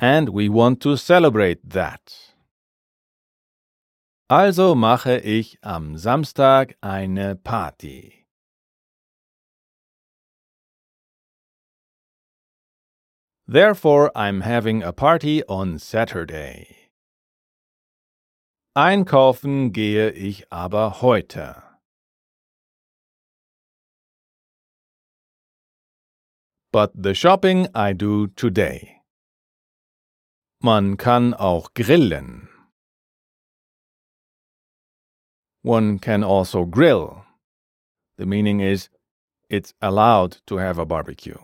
And 0.01 0.29
we 0.29 0.49
want 0.49 0.81
to 0.83 0.97
celebrate 0.97 1.69
that. 1.71 2.35
Also 4.31 4.75
mache 4.75 5.19
ich 5.25 5.59
am 5.63 5.97
Samstag 5.97 6.75
eine 6.83 7.35
Party. 7.35 8.27
Therefore, 13.47 14.13
I'm 14.15 14.43
having 14.43 14.83
a 14.83 14.93
party 14.93 15.43
on 15.49 15.79
Saturday. 15.79 16.91
Einkaufen 18.77 19.73
gehe 19.73 20.11
ich 20.11 20.45
aber 20.53 21.01
heute. 21.01 21.63
But 26.71 26.93
the 26.95 27.15
shopping 27.15 27.67
I 27.75 27.95
do 27.95 28.27
today. 28.29 28.98
Man 30.61 30.97
kann 30.97 31.35
auch 31.35 31.73
grillen. 31.73 32.49
One 35.63 36.01
can 36.01 36.25
also 36.25 36.67
grill. 36.67 37.25
The 38.17 38.27
meaning 38.27 38.61
is, 38.61 38.89
it's 39.49 39.73
allowed 39.81 40.39
to 40.47 40.57
have 40.57 40.79
a 40.79 40.85
barbecue. 40.85 41.39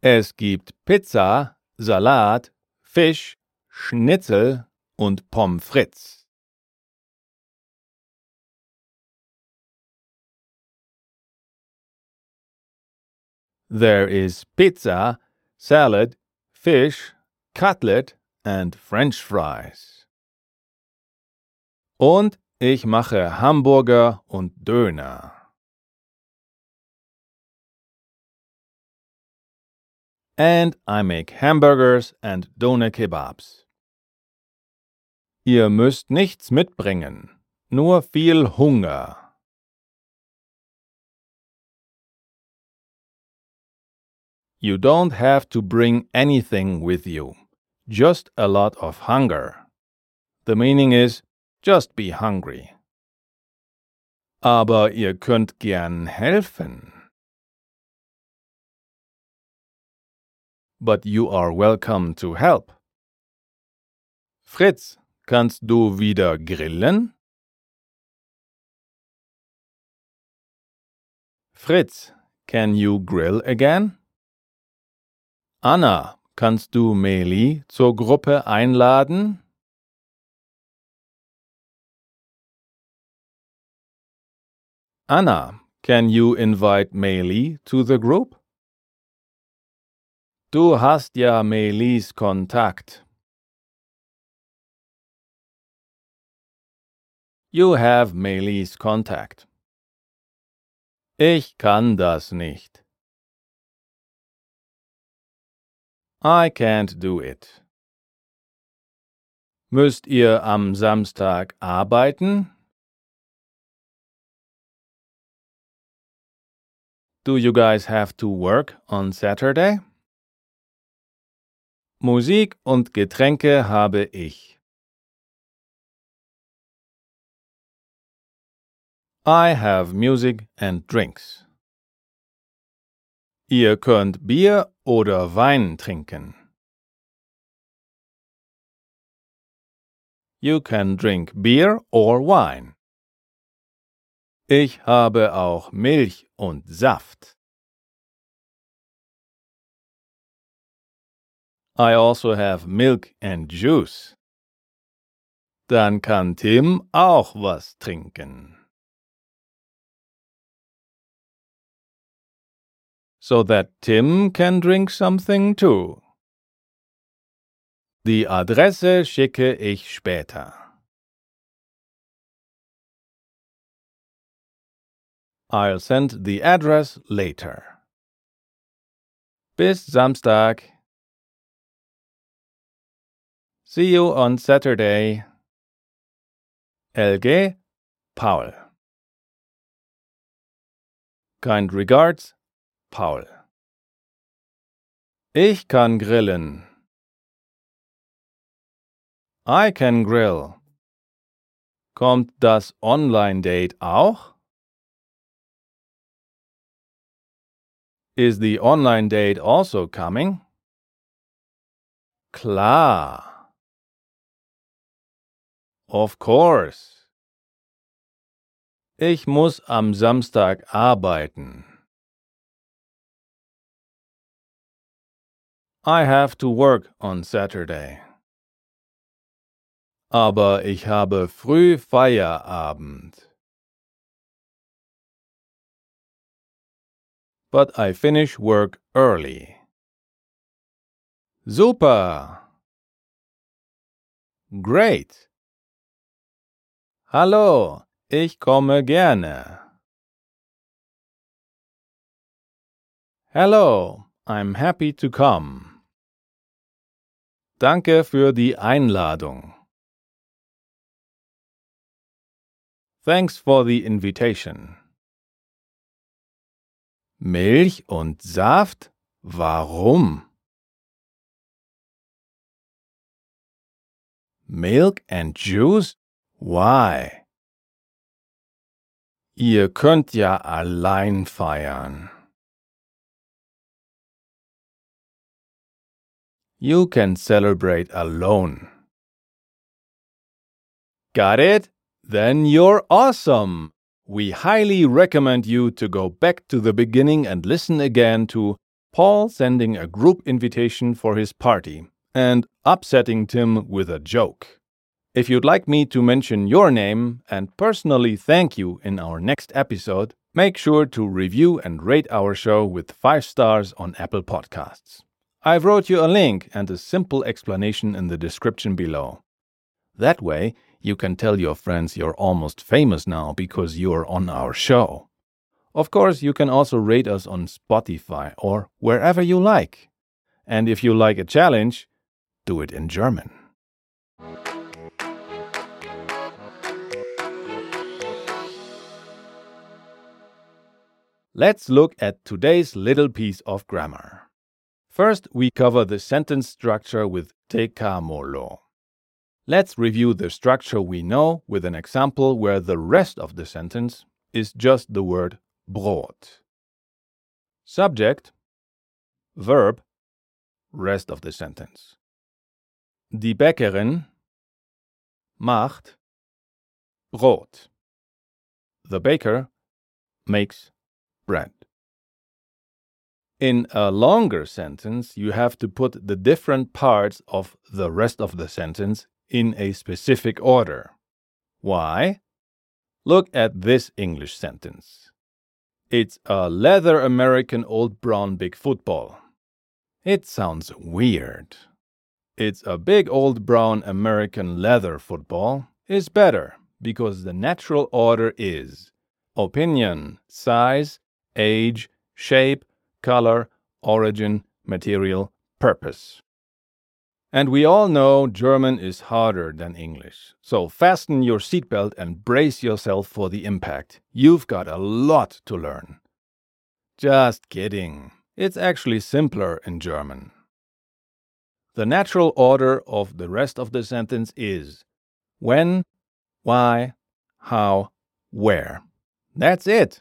Es 0.00 0.36
gibt 0.36 0.72
Pizza, 0.84 1.56
Salat, 1.76 2.50
Fisch, 2.82 3.36
Schnitzel 3.68 4.66
und 4.96 5.28
Pommes 5.32 5.64
frites. 5.64 6.24
There 13.68 14.06
is 14.06 14.44
pizza, 14.56 15.18
salad, 15.56 16.16
fish, 16.52 17.12
cutlet 17.54 18.14
and 18.44 18.74
french 18.74 19.22
fries. 19.22 20.06
Und 21.98 22.38
ich 22.58 22.84
mache 22.84 23.40
Hamburger 23.40 24.22
und 24.26 24.52
Döner. 24.56 25.32
And 30.36 30.76
I 30.88 31.02
make 31.02 31.30
hamburgers 31.40 32.12
and 32.20 32.50
doner 32.56 32.90
kebabs. 32.90 33.66
Ihr 35.46 35.68
müsst 35.68 36.10
nichts 36.10 36.50
mitbringen, 36.50 37.30
nur 37.70 38.02
viel 38.02 38.56
Hunger. 38.56 39.24
You 44.58 44.78
don't 44.78 45.12
have 45.12 45.48
to 45.50 45.60
bring 45.60 46.08
anything 46.14 46.80
with 46.80 47.06
you, 47.06 47.34
just 47.88 48.30
a 48.36 48.48
lot 48.48 48.76
of 48.78 49.00
hunger. 49.00 49.66
The 50.46 50.56
meaning 50.56 50.92
is 50.92 51.22
just 51.62 51.94
be 51.96 52.10
hungry. 52.10 52.74
Aber 54.42 54.90
ihr 54.90 55.14
könnt 55.14 55.58
gern 55.58 56.06
helfen. 56.06 56.92
But 60.80 61.06
you 61.06 61.28
are 61.30 61.52
welcome 61.52 62.14
to 62.16 62.34
help. 62.34 62.72
Fritz, 64.42 64.98
kannst 65.26 65.62
du 65.66 65.98
wieder 65.98 66.36
grillen? 66.36 67.14
Fritz, 71.54 72.12
can 72.46 72.74
you 72.74 73.00
grill 73.00 73.40
again? 73.46 73.96
Anna, 75.62 76.18
kannst 76.36 76.74
du 76.74 76.94
Meli 76.94 77.64
zur 77.68 77.94
Gruppe 77.96 78.46
einladen? 78.46 79.40
Anna, 85.06 85.60
can 85.82 86.08
you 86.08 86.34
invite 86.34 86.94
Meli 86.94 87.58
to 87.64 87.82
the 87.82 87.98
group? 87.98 88.40
Du 90.50 90.80
hast 90.80 91.16
ja 91.16 91.42
Melis 91.42 92.14
Kontakt. 92.14 93.04
You 97.56 97.76
have 97.76 98.14
Melis 98.14 98.76
contact. 98.76 99.46
Ich 101.18 101.56
kann 101.56 101.96
das 101.96 102.32
nicht. 102.32 102.83
I 106.26 106.48
can't 106.48 106.98
do 106.98 107.20
it. 107.20 107.60
Müsst 109.70 110.06
ihr 110.06 110.42
am 110.42 110.74
Samstag 110.74 111.54
arbeiten? 111.60 112.50
Do 117.24 117.36
you 117.36 117.52
guys 117.52 117.86
have 117.86 118.16
to 118.16 118.28
work 118.28 118.76
on 118.88 119.12
Saturday? 119.12 119.80
Musik 122.00 122.56
und 122.64 122.94
Getränke 122.94 123.68
habe 123.68 124.04
ich. 124.04 124.58
I 129.26 129.50
have 129.54 129.92
music 129.92 130.46
and 130.56 130.86
drinks. 130.86 131.43
Ihr 133.56 133.76
könnt 133.76 134.26
Bier 134.26 134.74
oder 134.84 135.36
Wein 135.36 135.78
trinken. 135.78 136.34
You 140.42 140.60
can 140.60 140.96
drink 140.96 141.30
beer 141.36 141.80
or 141.92 142.18
wine. 142.18 142.74
Ich 144.48 144.84
habe 144.84 145.32
auch 145.34 145.70
Milch 145.70 146.26
und 146.34 146.66
Saft. 146.66 147.36
I 151.78 151.94
also 151.94 152.34
have 152.34 152.66
milk 152.66 153.14
and 153.20 153.52
juice. 153.52 154.16
Dann 155.68 156.02
kann 156.02 156.34
Tim 156.34 156.88
auch 156.90 157.36
was 157.36 157.78
trinken. 157.78 158.63
So 163.24 163.42
that 163.42 163.70
Tim 163.80 164.30
can 164.32 164.60
drink 164.60 164.90
something 164.90 165.54
too. 165.54 166.02
Die 168.04 168.26
Adresse 168.28 169.06
schicke 169.06 169.56
ich 169.58 169.88
später. 169.90 170.52
I'll 175.50 175.80
send 175.80 176.24
the 176.24 176.42
address 176.42 176.98
later. 177.08 177.62
Bis 179.56 179.86
Samstag. 179.86 180.60
See 183.64 183.86
you 183.86 184.12
on 184.12 184.36
Saturday. 184.36 185.24
LG 186.94 187.56
Paul. 188.14 188.52
Kind 191.40 191.72
regards, 191.72 192.34
Paul. 192.94 193.26
Ich 195.32 195.66
kann 195.66 195.98
grillen. 195.98 196.64
I 199.44 199.72
can 199.72 200.04
grill. 200.04 200.54
Kommt 201.96 202.30
das 202.38 202.72
Online-Date 202.80 203.74
auch? 203.80 204.36
Is 208.16 208.38
the 208.38 208.60
online 208.60 209.08
date 209.08 209.40
also 209.40 209.88
coming? 209.88 210.40
Klar. 212.32 213.52
Of 215.88 216.20
course. 216.20 217.08
Ich 218.98 219.26
muss 219.26 219.58
am 219.66 219.94
Samstag 219.94 220.72
arbeiten. 220.72 221.73
I 225.86 226.04
have 226.04 226.38
to 226.38 226.48
work 226.48 226.88
on 226.98 227.24
Saturday. 227.24 228.00
Aber 230.10 230.64
ich 230.64 230.86
habe 230.86 231.28
früh 231.28 231.76
Feierabend. 231.76 233.28
But 237.52 237.78
I 237.78 237.92
finish 237.92 238.38
work 238.38 238.80
early. 238.94 239.56
Super! 241.46 242.40
Great! 244.62 245.28
Hallo, 247.12 247.82
ich 248.08 248.40
komme 248.40 248.82
gerne. 248.82 249.60
Hello, 253.34 254.06
I'm 254.26 254.54
happy 254.54 254.90
to 254.94 255.10
come. 255.10 255.73
Danke 257.58 258.04
für 258.04 258.32
die 258.32 258.58
Einladung. 258.58 259.54
Thanks 263.04 263.36
for 263.36 263.64
the 263.64 263.84
invitation. 263.84 264.76
Milch 267.18 267.84
und 267.86 268.22
Saft? 268.22 268.92
Warum? 269.22 270.26
Milk 274.46 275.02
and 275.08 275.38
juice? 275.38 275.96
Why? 276.40 277.24
Ihr 279.36 279.72
könnt 279.72 280.12
ja 280.12 280.36
allein 280.36 281.26
feiern. 281.26 282.10
You 286.64 286.86
can 286.86 287.14
celebrate 287.14 287.90
alone. 287.92 288.68
Got 291.14 291.38
it? 291.38 291.68
Then 292.02 292.46
you're 292.46 292.82
awesome! 292.88 293.72
We 294.06 294.30
highly 294.30 294.86
recommend 294.86 295.44
you 295.44 295.70
to 295.72 295.88
go 295.88 296.08
back 296.08 296.48
to 296.48 296.60
the 296.60 296.72
beginning 296.72 297.26
and 297.26 297.44
listen 297.44 297.82
again 297.82 298.26
to 298.28 298.56
Paul 298.94 299.28
sending 299.28 299.76
a 299.76 299.86
group 299.86 300.22
invitation 300.24 300.94
for 300.94 301.16
his 301.16 301.34
party 301.34 301.86
and 302.14 302.46
upsetting 302.64 303.26
Tim 303.26 303.68
with 303.68 303.90
a 303.90 303.98
joke. 303.98 304.58
If 305.14 305.28
you'd 305.28 305.44
like 305.44 305.68
me 305.68 305.84
to 305.84 306.00
mention 306.00 306.48
your 306.48 306.70
name 306.70 307.20
and 307.28 307.54
personally 307.58 308.16
thank 308.16 308.56
you 308.56 308.80
in 308.82 308.98
our 308.98 309.20
next 309.20 309.52
episode, 309.54 310.14
make 310.32 310.56
sure 310.56 310.86
to 310.86 311.06
review 311.06 311.60
and 311.60 311.82
rate 311.82 312.06
our 312.10 312.34
show 312.34 312.64
with 312.64 312.90
5 312.90 313.22
stars 313.22 313.74
on 313.76 313.94
Apple 313.98 314.22
Podcasts. 314.22 315.02
I've 315.46 315.66
wrote 315.66 315.90
you 315.90 316.02
a 316.02 316.08
link 316.08 316.48
and 316.54 316.70
a 316.70 316.78
simple 316.78 317.22
explanation 317.24 317.94
in 317.94 318.06
the 318.06 318.16
description 318.16 318.74
below. 318.74 319.22
That 319.94 320.22
way, 320.22 320.54
you 320.80 320.96
can 320.96 321.16
tell 321.16 321.38
your 321.38 321.54
friends 321.54 321.98
you're 321.98 322.14
almost 322.14 322.62
famous 322.62 323.06
now 323.06 323.34
because 323.34 323.78
you're 323.78 324.06
on 324.06 324.30
our 324.30 324.54
show. 324.54 325.10
Of 325.74 325.90
course, 325.90 326.22
you 326.22 326.32
can 326.32 326.48
also 326.48 326.78
rate 326.78 327.06
us 327.06 327.26
on 327.26 327.46
Spotify 327.46 328.32
or 328.38 328.70
wherever 328.78 329.20
you 329.20 329.38
like. 329.38 329.90
And 330.46 330.66
if 330.66 330.82
you 330.82 330.94
like 330.94 331.18
a 331.18 331.24
challenge, 331.24 331.88
do 332.46 332.62
it 332.62 332.72
in 332.72 332.88
German. 332.88 333.28
Let's 341.34 341.68
look 341.68 341.94
at 341.98 342.24
today's 342.24 342.74
little 342.74 343.10
piece 343.10 343.40
of 343.40 343.66
grammar. 343.66 344.23
First, 344.94 345.26
we 345.32 345.50
cover 345.50 345.84
the 345.84 345.98
sentence 345.98 346.48
structure 346.48 347.08
with 347.08 347.32
tecamolo. 347.50 348.58
Let's 349.44 349.76
review 349.76 350.14
the 350.14 350.30
structure 350.30 350.80
we 350.80 351.02
know 351.02 351.42
with 351.48 351.64
an 351.64 351.74
example 351.74 352.38
where 352.38 352.60
the 352.60 352.78
rest 352.78 353.18
of 353.18 353.34
the 353.34 353.44
sentence 353.44 354.04
is 354.32 354.52
just 354.52 354.94
the 354.94 355.02
word 355.02 355.38
Brot. 355.68 356.38
Subject, 357.64 358.30
verb, 359.36 359.82
rest 360.72 361.10
of 361.10 361.22
the 361.22 361.32
sentence. 361.32 361.96
Die 363.10 363.34
Bäckerin 363.34 364.06
macht 365.40 365.96
Brot. 367.12 367.66
The 368.88 369.00
baker 369.00 369.48
makes 370.28 370.70
bread. 371.26 371.50
In 373.50 373.66
a 373.72 373.90
longer 373.90 374.46
sentence, 374.46 375.18
you 375.18 375.32
have 375.32 375.58
to 375.58 375.68
put 375.68 376.06
the 376.06 376.16
different 376.16 376.72
parts 376.72 377.20
of 377.28 377.58
the 377.70 377.92
rest 377.92 378.18
of 378.18 378.38
the 378.38 378.48
sentence 378.48 379.06
in 379.28 379.54
a 379.58 379.72
specific 379.72 380.38
order. 380.40 380.92
Why? 381.60 382.22
Look 383.04 383.28
at 383.34 383.60
this 383.60 383.90
English 383.98 384.34
sentence. 384.34 385.10
It's 385.90 386.18
a 386.24 386.48
leather 386.48 386.98
American 387.02 387.66
old 387.66 388.00
brown 388.00 388.36
big 388.36 388.56
football. 388.56 389.18
It 390.04 390.24
sounds 390.24 390.72
weird. 390.78 391.54
It's 392.38 392.62
a 392.66 392.78
big 392.78 393.10
old 393.10 393.44
brown 393.44 393.82
American 393.84 394.62
leather 394.62 394.98
football 394.98 395.68
is 395.86 396.08
better 396.08 396.54
because 396.80 397.24
the 397.24 397.34
natural 397.34 397.90
order 397.92 398.32
is 398.38 398.90
opinion, 399.36 400.18
size, 400.28 400.98
age, 401.36 401.90
shape, 402.14 402.64
color, 403.04 403.50
origin, 403.82 404.42
material, 404.66 405.30
purpose. 405.60 406.22
And 407.30 407.50
we 407.50 407.64
all 407.64 407.88
know 407.88 408.26
German 408.26 408.78
is 408.78 409.10
harder 409.12 409.52
than 409.52 409.76
English. 409.76 410.34
So 410.40 410.68
fasten 410.68 411.22
your 411.22 411.38
seatbelt 411.38 411.92
and 411.98 412.24
brace 412.24 412.62
yourself 412.62 413.06
for 413.06 413.28
the 413.28 413.44
impact. 413.44 414.00
You've 414.12 414.46
got 414.46 414.68
a 414.68 414.78
lot 414.78 415.42
to 415.46 415.54
learn. 415.56 415.98
Just 416.96 417.50
kidding. 417.50 418.12
It's 418.36 418.56
actually 418.56 419.00
simpler 419.00 419.60
in 419.66 419.80
German. 419.80 420.30
The 421.74 421.84
natural 421.84 422.32
order 422.36 422.82
of 422.86 423.18
the 423.18 423.28
rest 423.28 423.58
of 423.58 423.72
the 423.72 423.82
sentence 423.82 424.32
is 424.36 424.84
when, 425.40 425.84
why, 426.42 426.94
how, 427.38 427.90
where. 428.30 428.82
That's 429.36 429.66
it. 429.66 430.00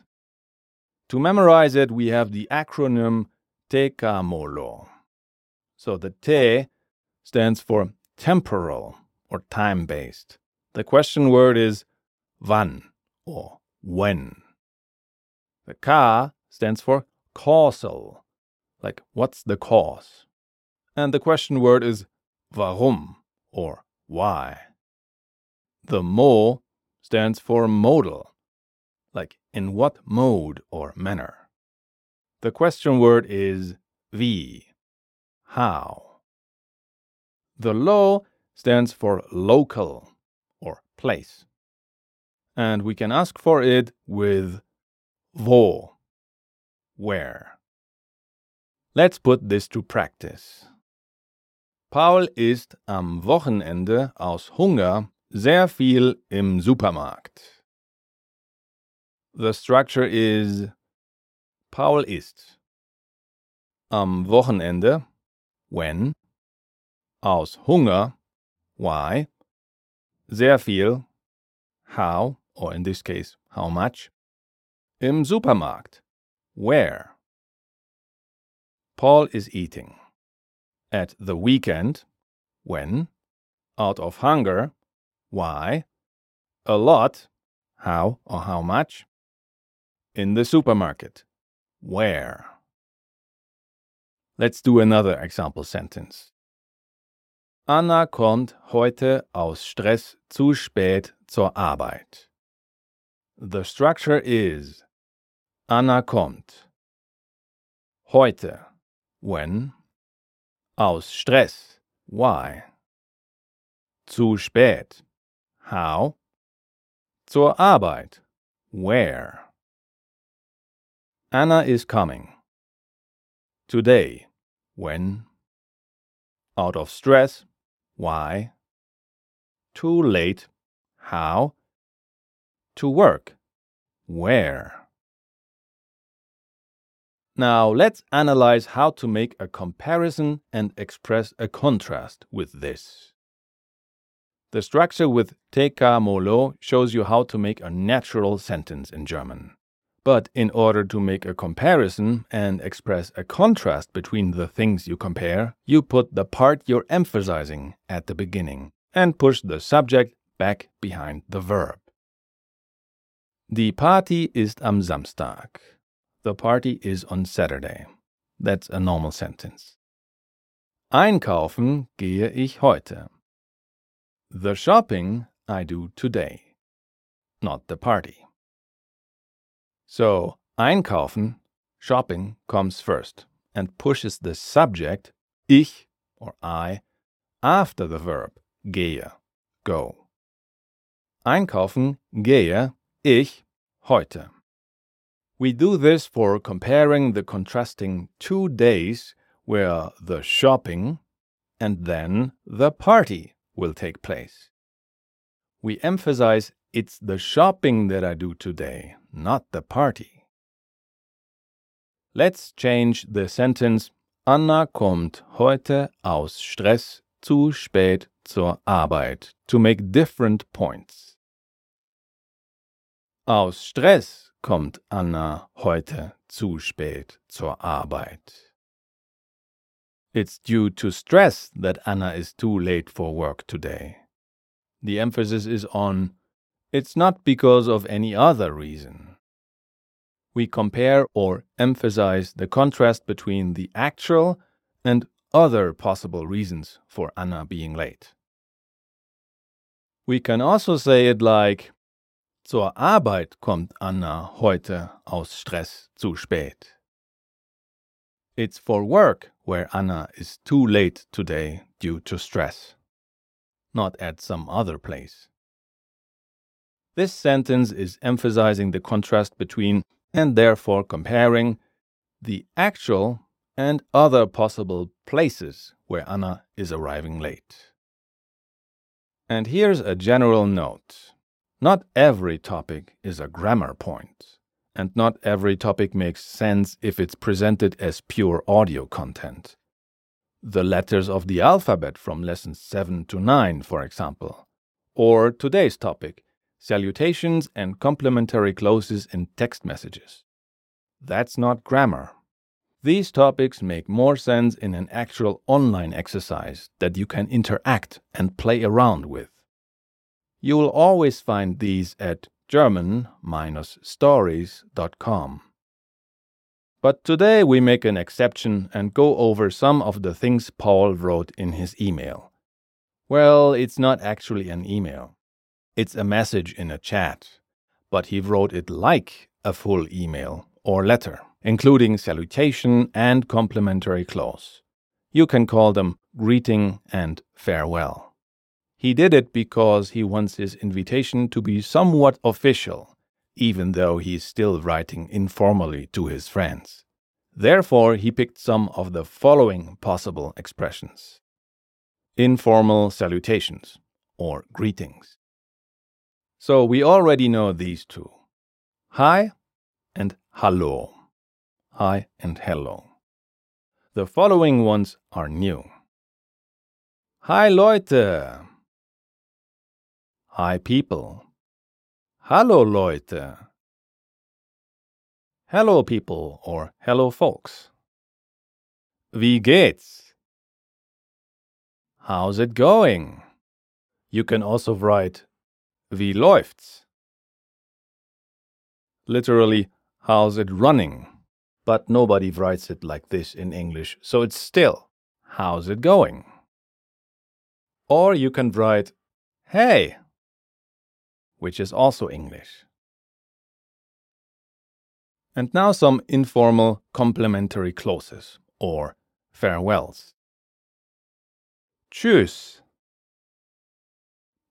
To 1.14 1.20
memorize 1.20 1.76
it, 1.76 1.92
we 1.92 2.08
have 2.08 2.32
the 2.32 2.48
acronym 2.50 3.28
TECAMOLO. 3.70 4.88
So 5.78 5.96
the 5.96 6.10
T 6.10 6.70
stands 7.24 7.62
for 7.62 7.94
temporal 8.18 8.96
or 9.30 9.44
time 9.52 9.86
based. 9.86 10.40
The 10.74 10.84
question 10.84 11.30
word 11.30 11.56
is 11.56 11.86
wann 12.42 12.86
or 13.28 13.60
when. 13.84 14.38
The 15.68 15.76
K 15.76 16.32
stands 16.50 16.82
for 16.82 17.06
causal, 17.36 18.26
like 18.82 19.04
what's 19.14 19.44
the 19.44 19.56
cause. 19.56 20.26
And 20.96 21.14
the 21.14 21.20
question 21.20 21.60
word 21.60 21.84
is 21.84 22.08
warum 22.56 23.18
or 23.52 23.84
why. 24.08 24.62
The 25.84 26.02
Mo 26.02 26.64
stands 27.04 27.40
for 27.40 27.68
modal, 27.68 28.34
like 29.14 29.38
in 29.54 29.74
what 29.74 29.98
mode 30.06 30.62
or 30.72 30.94
manner. 30.96 31.50
The 32.42 32.52
question 32.52 33.00
word 33.00 33.26
is 33.30 33.76
wie, 34.12 34.68
how. 35.44 36.20
The 37.58 37.74
lo 37.74 38.26
stands 38.56 38.92
for 38.92 39.24
local 39.32 40.12
or 40.60 40.82
place. 40.98 41.46
And 42.56 42.82
we 42.82 42.96
can 42.96 43.12
ask 43.12 43.40
for 43.40 43.64
it 43.64 43.92
with 44.06 44.62
wo, 45.34 45.98
where. 46.96 47.60
Let's 48.96 49.18
put 49.18 49.50
this 49.50 49.68
to 49.70 49.82
practice. 49.82 50.66
Paul 51.92 52.28
isst 52.36 52.76
am 52.88 53.24
Wochenende 53.24 54.14
aus 54.18 54.52
Hunger 54.58 55.10
sehr 55.30 55.68
viel 55.68 56.16
im 56.30 56.60
Supermarkt. 56.60 57.63
The 59.36 59.52
structure 59.52 60.04
is 60.04 60.68
Paul 61.72 62.04
isst 62.08 62.60
am 63.90 64.26
Wochenende 64.26 65.08
when? 65.70 66.14
Aus 67.24 67.58
Hunger, 67.66 68.14
why, 68.78 69.28
sehr 70.30 70.60
viel, 70.60 71.08
how, 71.96 72.38
or 72.54 72.76
in 72.76 72.84
this 72.84 73.02
case, 73.02 73.36
how 73.50 73.70
much, 73.70 74.12
im 75.02 75.24
Supermarkt, 75.24 76.02
where. 76.54 77.16
Paul 78.98 79.30
is 79.34 79.50
eating. 79.52 79.96
At 80.92 81.16
the 81.20 81.36
weekend, 81.36 82.04
when, 82.64 83.08
out 83.80 84.00
of 84.00 84.18
hunger, 84.18 84.74
why, 85.32 85.86
a 86.68 86.78
lot, 86.78 87.28
how? 87.78 88.20
Or 88.26 88.42
how 88.42 88.62
much, 88.62 89.08
in 90.16 90.36
the 90.36 90.46
supermarket, 90.46 91.24
where. 91.82 92.46
Let's 94.38 94.62
do 94.62 94.80
another 94.80 95.20
example 95.20 95.64
sentence. 95.64 96.32
Anna 97.68 98.06
kommt 98.06 98.56
heute 98.74 99.24
aus 99.34 99.64
Stress 99.64 100.18
zu 100.30 100.54
spät 100.54 101.14
zur 101.28 101.56
Arbeit. 101.56 102.28
The 103.38 103.64
structure 103.64 104.20
is 104.20 104.84
Anna 105.70 106.02
kommt. 106.02 106.68
Heute. 108.12 108.66
When. 109.22 109.74
Aus 110.78 111.10
Stress. 111.10 111.80
Why. 112.06 112.64
Zu 114.06 114.38
spät. 114.38 115.04
How. 115.72 116.16
Zur 117.26 117.58
Arbeit. 117.60 118.22
Where. 118.72 119.43
Anna 121.36 121.64
is 121.64 121.84
coming. 121.84 122.32
Today. 123.68 124.28
When. 124.76 125.24
Out 126.56 126.76
of 126.76 126.92
stress. 126.92 127.44
Why? 127.96 128.52
Too 129.74 130.00
late. 130.00 130.48
How? 130.96 131.56
To 132.76 132.88
work. 132.88 133.36
Where? 134.06 134.86
Now 137.36 137.68
let's 137.70 138.04
analyze 138.12 138.68
how 138.68 138.92
to 138.92 139.08
make 139.08 139.36
a 139.40 139.48
comparison 139.48 140.42
and 140.54 140.72
express 140.78 141.34
a 141.40 141.48
contrast 141.48 142.28
with 142.32 142.62
this. 142.62 143.12
The 144.52 144.62
structure 144.62 145.10
with 145.10 145.34
TECAMOLO 145.52 146.58
shows 146.60 146.94
you 146.94 147.06
how 147.06 147.24
to 147.24 147.40
make 147.40 147.60
a 147.60 147.72
natural 147.72 148.38
sentence 148.38 148.92
in 148.92 149.08
German. 149.08 149.56
But 150.06 150.30
in 150.36 150.50
order 150.52 150.84
to 150.84 151.00
make 151.00 151.26
a 151.26 151.34
comparison 151.34 152.26
and 152.30 152.60
express 152.62 153.12
a 153.16 153.24
contrast 153.24 153.94
between 153.94 154.32
the 154.32 154.48
things 154.48 154.88
you 154.88 154.98
compare, 154.98 155.56
you 155.66 155.82
put 155.82 156.14
the 156.14 156.26
part 156.26 156.64
you're 156.66 156.86
emphasizing 156.90 157.76
at 157.88 158.08
the 158.08 158.16
beginning 158.16 158.72
and 158.94 159.18
push 159.18 159.42
the 159.42 159.60
subject 159.60 160.16
back 160.38 160.70
behind 160.82 161.24
the 161.30 161.40
verb. 161.40 161.80
Die 163.52 163.72
Party 163.72 164.30
ist 164.34 164.62
am 164.62 164.82
Samstag. 164.82 165.60
The 166.24 166.34
party 166.34 166.80
is 166.82 167.04
on 167.06 167.26
Saturday. 167.26 167.86
That's 168.40 168.70
a 168.70 168.80
normal 168.80 169.12
sentence. 169.12 169.78
Einkaufen 170.92 171.88
gehe 171.98 172.30
ich 172.30 172.62
heute. 172.62 173.10
The 174.32 174.56
shopping 174.56 175.28
I 175.48 175.64
do 175.64 175.92
today, 175.96 176.56
not 177.42 177.68
the 177.68 177.78
party. 177.78 178.23
So, 179.96 180.40
einkaufen, 180.58 181.36
shopping, 181.78 182.36
comes 182.48 182.82
first 182.82 183.28
and 183.54 183.78
pushes 183.78 184.18
the 184.18 184.34
subject, 184.34 185.12
ich 185.48 185.88
or 186.18 186.34
I, 186.42 186.82
after 187.44 187.86
the 187.86 188.00
verb, 188.00 188.32
gehe, 188.66 189.12
go. 189.64 190.08
Einkaufen 191.24 192.00
gehe 192.24 192.74
ich 193.04 193.44
heute. 193.82 194.32
We 195.38 195.54
do 195.54 195.78
this 195.78 196.08
for 196.08 196.40
comparing 196.40 197.14
the 197.14 197.22
contrasting 197.22 198.10
two 198.18 198.50
days 198.50 199.14
where 199.46 199.92
the 200.02 200.24
shopping 200.24 200.98
and 201.60 201.86
then 201.86 202.32
the 202.48 202.72
party 202.72 203.36
will 203.56 203.76
take 203.76 204.02
place. 204.02 204.50
We 205.62 205.80
emphasize 205.84 206.52
it's 206.74 206.98
the 207.00 207.20
shopping 207.20 207.88
that 207.90 208.04
I 208.04 208.16
do 208.16 208.34
today, 208.34 208.96
not 209.14 209.46
the 209.52 209.62
party. 209.62 210.26
Let's 212.16 212.52
change 212.54 213.06
the 213.10 213.30
sentence 213.30 213.92
Anna 214.26 214.66
kommt 214.66 215.24
heute 215.38 215.90
aus 216.04 216.40
Stress 216.40 217.02
zu 217.22 217.52
spät 217.52 218.08
zur 218.26 218.60
Arbeit 218.66 219.34
to 219.48 219.60
make 219.60 219.92
different 219.92 220.52
points. 220.52 221.16
Aus 223.28 223.64
Stress 223.64 224.32
kommt 224.42 224.80
Anna 224.90 225.50
heute 225.58 226.14
zu 226.28 226.58
spät 226.60 227.20
zur 227.28 227.64
Arbeit. 227.64 228.54
It's 230.14 230.40
due 230.40 230.70
to 230.72 230.92
stress 230.92 231.52
that 231.56 231.80
Anna 231.86 232.14
is 232.14 232.34
too 232.34 232.58
late 232.60 232.90
for 232.90 233.14
work 233.14 233.46
today. 233.48 233.98
The 234.82 235.00
emphasis 235.00 235.46
is 235.46 235.66
on 235.74 236.12
it's 236.74 236.96
not 236.96 237.24
because 237.24 237.68
of 237.68 237.86
any 237.86 238.16
other 238.16 238.52
reason. 238.52 239.16
We 240.34 240.48
compare 240.48 241.06
or 241.14 241.44
emphasize 241.60 242.34
the 242.34 242.48
contrast 242.48 243.06
between 243.06 243.54
the 243.54 243.70
actual 243.76 244.40
and 244.84 245.06
other 245.32 245.72
possible 245.72 246.26
reasons 246.26 246.80
for 246.88 247.12
Anna 247.16 247.46
being 247.46 247.76
late. 247.76 248.14
We 250.08 250.20
can 250.20 250.42
also 250.42 250.78
say 250.78 251.08
it 251.08 251.22
like 251.22 251.72
Zur 252.46 252.74
Arbeit 252.76 253.40
kommt 253.40 253.72
Anna 253.80 254.24
heute 254.42 254.90
aus 255.06 255.32
Stress 255.32 255.90
zu 255.96 256.16
spät. 256.16 256.74
It's 258.36 258.58
for 258.58 258.84
work 258.84 259.32
where 259.44 259.70
Anna 259.72 260.08
is 260.18 260.40
too 260.44 260.66
late 260.66 261.06
today 261.12 261.62
due 261.80 262.00
to 262.02 262.18
stress, 262.18 262.76
not 263.76 263.96
at 264.00 264.20
some 264.20 264.50
other 264.50 264.80
place. 264.80 265.30
This 266.96 267.12
sentence 267.12 267.72
is 267.72 267.98
emphasizing 268.04 268.72
the 268.72 268.80
contrast 268.80 269.38
between, 269.38 269.82
and 270.14 270.36
therefore 270.36 270.84
comparing, 270.84 271.58
the 272.22 272.46
actual 272.56 273.22
and 273.58 273.82
other 273.94 274.28
possible 274.28 274.92
places 275.08 275.74
where 275.88 276.08
Anna 276.08 276.44
is 276.56 276.72
arriving 276.72 277.20
late. 277.20 277.72
And 279.28 279.48
here's 279.48 279.80
a 279.80 279.96
general 279.96 280.46
note 280.46 281.14
not 281.60 281.84
every 281.96 282.38
topic 282.38 282.98
is 283.04 283.20
a 283.20 283.28
grammar 283.28 283.74
point, 283.74 284.38
and 284.76 284.92
not 284.96 285.18
every 285.24 285.56
topic 285.56 285.96
makes 285.96 286.24
sense 286.24 286.78
if 286.82 287.00
it's 287.00 287.16
presented 287.16 287.76
as 287.80 288.02
pure 288.02 288.44
audio 288.48 288.86
content. 288.86 289.56
The 290.44 290.64
letters 290.64 291.08
of 291.08 291.28
the 291.28 291.40
alphabet 291.40 291.98
from 291.98 292.22
lessons 292.22 292.60
7 292.60 293.06
to 293.06 293.20
9, 293.20 293.62
for 293.62 293.82
example, 293.82 294.46
or 294.94 295.32
today's 295.32 295.78
topic 295.78 296.24
salutations, 296.64 297.50
and 297.58 297.82
complementary 297.82 298.54
clauses 298.54 299.06
in 299.12 299.28
text 299.36 299.66
messages. 299.66 300.24
That's 301.02 301.38
not 301.38 301.66
grammar. 301.66 302.12
These 302.82 303.12
topics 303.12 303.62
make 303.62 303.90
more 303.90 304.16
sense 304.16 304.56
in 304.56 304.74
an 304.74 304.88
actual 304.90 305.42
online 305.46 305.94
exercise 305.94 306.70
that 306.80 306.96
you 306.96 307.06
can 307.06 307.28
interact 307.28 308.00
and 308.14 308.38
play 308.38 308.64
around 308.64 309.08
with. 309.08 309.28
You 310.40 310.58
will 310.58 310.70
always 310.70 311.20
find 311.20 311.60
these 311.60 311.98
at 312.00 312.30
German-stories.com. 312.48 315.42
But 316.82 317.04
today 317.04 317.44
we 317.44 317.60
make 317.60 317.84
an 317.84 317.98
exception 317.98 318.70
and 318.74 318.94
go 318.94 319.18
over 319.18 319.50
some 319.50 319.82
of 319.82 320.02
the 320.02 320.14
things 320.14 320.50
Paul 320.50 320.96
wrote 320.96 321.34
in 321.38 321.52
his 321.54 321.76
email. 321.82 322.32
Well, 323.10 323.54
it's 323.54 323.78
not 323.78 324.02
actually 324.02 324.48
an 324.48 324.66
email. 324.66 325.18
It's 325.76 325.96
a 325.96 326.04
message 326.04 326.54
in 326.54 326.70
a 326.70 326.78
chat, 326.78 327.40
but 327.90 328.08
he 328.08 328.20
wrote 328.20 328.54
it 328.54 328.70
like 328.70 329.30
a 329.44 329.54
full 329.54 329.92
email 329.92 330.46
or 330.64 330.86
letter, 330.86 331.20
including 331.42 331.98
salutation 331.98 332.92
and 332.94 333.28
complimentary 333.28 334.06
clause. 334.06 334.62
You 335.12 335.26
can 335.26 335.48
call 335.48 335.74
them 335.74 335.98
greeting 336.16 336.80
and 336.92 337.24
farewell. 337.36 338.14
He 338.78 338.94
did 338.94 339.16
it 339.16 339.34
because 339.34 339.92
he 339.92 340.04
wants 340.04 340.36
his 340.36 340.54
invitation 340.56 341.28
to 341.30 341.42
be 341.42 341.60
somewhat 341.60 342.20
official, 342.24 342.96
even 343.36 343.72
though 343.72 343.98
he's 343.98 344.24
still 344.24 344.62
writing 344.62 345.10
informally 345.10 345.88
to 345.94 346.06
his 346.06 346.28
friends. 346.28 346.86
Therefore, 347.36 347.96
he 347.96 348.12
picked 348.12 348.38
some 348.38 348.70
of 348.76 348.94
the 348.94 349.06
following 349.06 349.78
possible 349.82 350.34
expressions 350.38 351.20
informal 352.16 352.92
salutations 352.92 353.80
or 354.20 354.46
greetings. 354.54 355.18
So 356.46 356.66
we 356.66 356.84
already 356.84 357.30
know 357.30 357.54
these 357.54 357.86
two 357.86 358.12
hi 358.90 359.32
and 359.96 360.18
hallo. 360.32 360.94
Hi 361.72 362.08
and 362.20 362.38
hello. 362.38 362.84
The 363.94 364.06
following 364.06 364.66
ones 364.66 364.98
are 365.14 365.30
new. 365.30 365.64
Hi 367.22 367.48
Leute. 367.48 368.42
Hi 370.32 370.58
people. 370.58 371.24
Hallo 372.24 372.62
Leute. 372.62 373.38
Hello 375.48 375.82
people 375.82 376.42
or 376.44 376.74
hello 376.80 377.10
folks. 377.10 377.70
Wie 379.14 379.40
geht's? 379.40 380.14
How's 382.00 382.38
it 382.38 382.54
going? 382.54 383.24
You 384.12 384.26
can 384.26 384.44
also 384.44 384.76
write 384.76 385.24
Wie 385.98 386.14
läuft's? 386.14 386.86
Literally, 389.08 389.70
how's 390.08 390.38
it 390.38 390.50
running? 390.52 391.08
but 391.66 391.90
nobody 391.90 392.30
writes 392.30 392.70
it 392.70 392.84
like 392.84 393.10
this 393.10 393.34
in 393.34 393.54
English, 393.54 393.98
so 394.02 394.22
it's 394.22 394.38
still, 394.38 394.90
how's 395.24 395.70
it 395.70 395.82
going? 395.82 396.26
Or 397.88 398.14
you 398.14 398.32
can 398.32 398.52
write, 398.52 398.92
hey, 399.50 399.98
which 401.38 401.60
is 401.60 401.74
also 401.74 402.10
English. 402.10 402.66
And 405.36 405.54
now 405.54 405.72
some 405.72 406.02
informal 406.08 406.84
complimentary 406.94 407.72
closes 407.72 408.40
or 408.60 408.96
farewells. 409.34 410.14
Tschüss. 411.92 412.62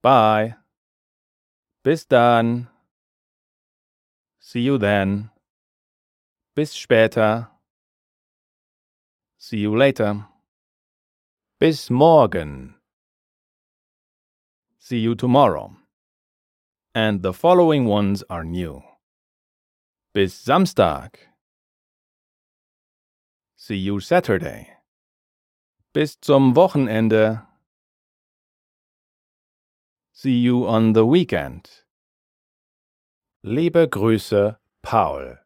Bye. 0.03 0.57
Bis 1.85 2.07
dann. 2.07 2.69
See 4.39 4.61
you 4.61 4.79
then. 4.79 5.31
Bis 6.55 6.77
später. 6.77 7.51
See 9.37 9.59
you 9.59 9.75
later. 9.75 10.29
Bis 11.59 11.91
morgen. 11.91 12.77
See 14.79 14.99
you 14.99 15.17
tomorrow. 15.17 15.75
And 16.95 17.23
the 17.23 17.33
following 17.33 17.87
ones 17.87 18.23
are 18.31 18.45
new. 18.45 18.83
Bis 20.15 20.35
Samstag. 20.35 21.17
See 23.57 23.77
you 23.77 23.99
Saturday. 23.99 24.69
Bis 25.93 26.17
zum 26.21 26.55
Wochenende. 26.55 27.47
See 30.15 30.37
you 30.37 30.67
on 30.69 30.93
the 30.93 31.07
weekend. 31.07 31.71
Liebe 33.43 33.87
Grüße, 33.87 34.57
Paul. 34.83 35.39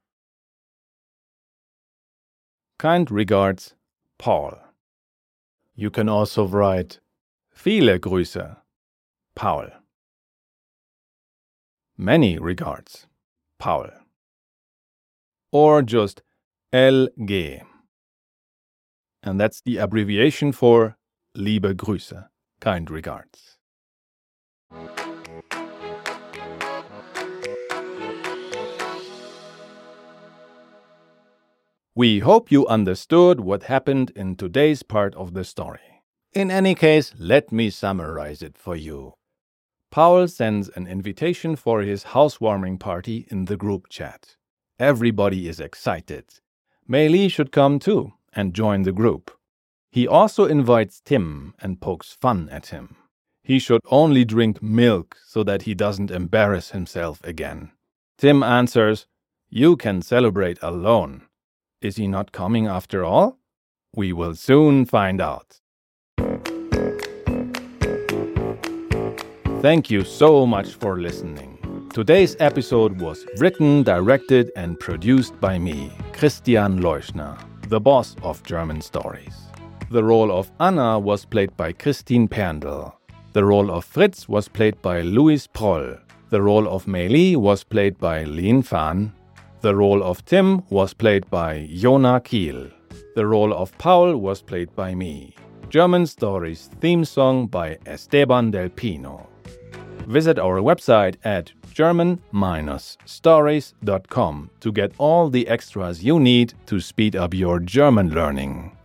Kind 2.76 3.10
regards, 3.10 3.74
Paul. 4.18 4.58
You 5.76 5.90
can 5.90 6.08
also 6.08 6.44
write 6.44 6.98
Viele 7.54 8.00
Grüße, 8.00 8.56
Paul. 9.36 9.70
Many 11.96 12.36
regards, 12.36 13.06
Paul. 13.60 13.90
Or 15.52 15.80
just 15.80 16.22
LG. 16.72 17.62
And 19.22 19.40
that's 19.40 19.60
the 19.60 19.78
abbreviation 19.78 20.50
for 20.50 20.96
Liebe 21.34 21.74
Grüße, 21.74 22.26
kind 22.60 22.90
regards. 22.90 23.55
We 31.98 32.18
hope 32.18 32.52
you 32.52 32.66
understood 32.66 33.40
what 33.40 33.62
happened 33.62 34.10
in 34.14 34.36
today's 34.36 34.82
part 34.82 35.14
of 35.14 35.32
the 35.32 35.44
story. 35.44 36.02
In 36.34 36.50
any 36.50 36.74
case, 36.74 37.14
let 37.18 37.50
me 37.50 37.70
summarize 37.70 38.42
it 38.42 38.58
for 38.58 38.76
you. 38.76 39.14
Paul 39.90 40.28
sends 40.28 40.68
an 40.68 40.86
invitation 40.86 41.56
for 41.56 41.80
his 41.80 42.12
housewarming 42.12 42.76
party 42.76 43.26
in 43.30 43.46
the 43.46 43.56
group 43.56 43.88
chat. 43.88 44.36
Everybody 44.78 45.48
is 45.48 45.58
excited. 45.58 46.26
Mei 46.86 47.08
Li 47.08 47.30
should 47.30 47.50
come 47.50 47.78
too 47.78 48.12
and 48.34 48.52
join 48.52 48.82
the 48.82 48.92
group. 48.92 49.30
He 49.90 50.06
also 50.06 50.44
invites 50.44 51.00
Tim 51.00 51.54
and 51.60 51.80
pokes 51.80 52.12
fun 52.12 52.50
at 52.50 52.66
him. 52.66 52.96
He 53.46 53.60
should 53.60 53.80
only 53.92 54.24
drink 54.24 54.60
milk 54.60 55.16
so 55.24 55.44
that 55.44 55.62
he 55.62 55.72
doesn't 55.72 56.10
embarrass 56.10 56.70
himself 56.70 57.22
again. 57.22 57.70
Tim 58.18 58.42
answers, 58.42 59.06
You 59.48 59.76
can 59.76 60.02
celebrate 60.02 60.58
alone. 60.62 61.22
Is 61.80 61.94
he 61.94 62.08
not 62.08 62.32
coming 62.32 62.66
after 62.66 63.04
all? 63.04 63.38
We 63.94 64.12
will 64.12 64.34
soon 64.34 64.84
find 64.84 65.20
out. 65.20 65.60
Thank 69.62 69.90
you 69.92 70.02
so 70.02 70.44
much 70.44 70.74
for 70.74 71.00
listening. 71.00 71.88
Today's 71.94 72.34
episode 72.40 73.00
was 73.00 73.24
written, 73.38 73.84
directed, 73.84 74.50
and 74.56 74.76
produced 74.80 75.40
by 75.40 75.56
me, 75.56 75.92
Christian 76.12 76.80
Leuschner, 76.80 77.38
the 77.68 77.78
boss 77.78 78.16
of 78.24 78.42
German 78.42 78.80
Stories. 78.80 79.36
The 79.92 80.02
role 80.02 80.32
of 80.32 80.50
Anna 80.58 80.98
was 80.98 81.24
played 81.24 81.56
by 81.56 81.72
Christine 81.72 82.26
Perndl. 82.26 82.92
The 83.36 83.44
role 83.44 83.68
of 83.70 83.84
Fritz 83.84 84.28
was 84.30 84.48
played 84.48 84.80
by 84.80 85.02
Louis 85.02 85.46
Proll. 85.46 85.98
The 86.30 86.40
role 86.40 86.66
of 86.66 86.88
Mei 86.88 87.06
Li 87.06 87.36
was 87.36 87.64
played 87.64 87.98
by 87.98 88.24
Lin 88.24 88.62
Fan. 88.62 89.12
The 89.60 89.76
role 89.76 90.02
of 90.02 90.24
Tim 90.24 90.62
was 90.70 90.94
played 90.94 91.28
by 91.28 91.68
Jona 91.70 92.22
Kiel. 92.22 92.70
The 93.14 93.26
role 93.26 93.52
of 93.52 93.76
Paul 93.76 94.16
was 94.16 94.40
played 94.40 94.74
by 94.74 94.94
me. 94.94 95.34
German 95.68 96.06
Stories 96.06 96.70
theme 96.80 97.04
song 97.04 97.46
by 97.46 97.76
Esteban 97.84 98.52
Del 98.52 98.70
Pino. 98.70 99.28
Visit 100.06 100.38
our 100.38 100.60
website 100.60 101.16
at 101.22 101.52
german-stories.com 101.74 104.50
to 104.60 104.72
get 104.72 104.92
all 104.96 105.28
the 105.28 105.46
extras 105.46 106.02
you 106.02 106.18
need 106.18 106.54
to 106.64 106.80
speed 106.80 107.14
up 107.14 107.34
your 107.34 107.60
German 107.60 108.14
learning. 108.14 108.75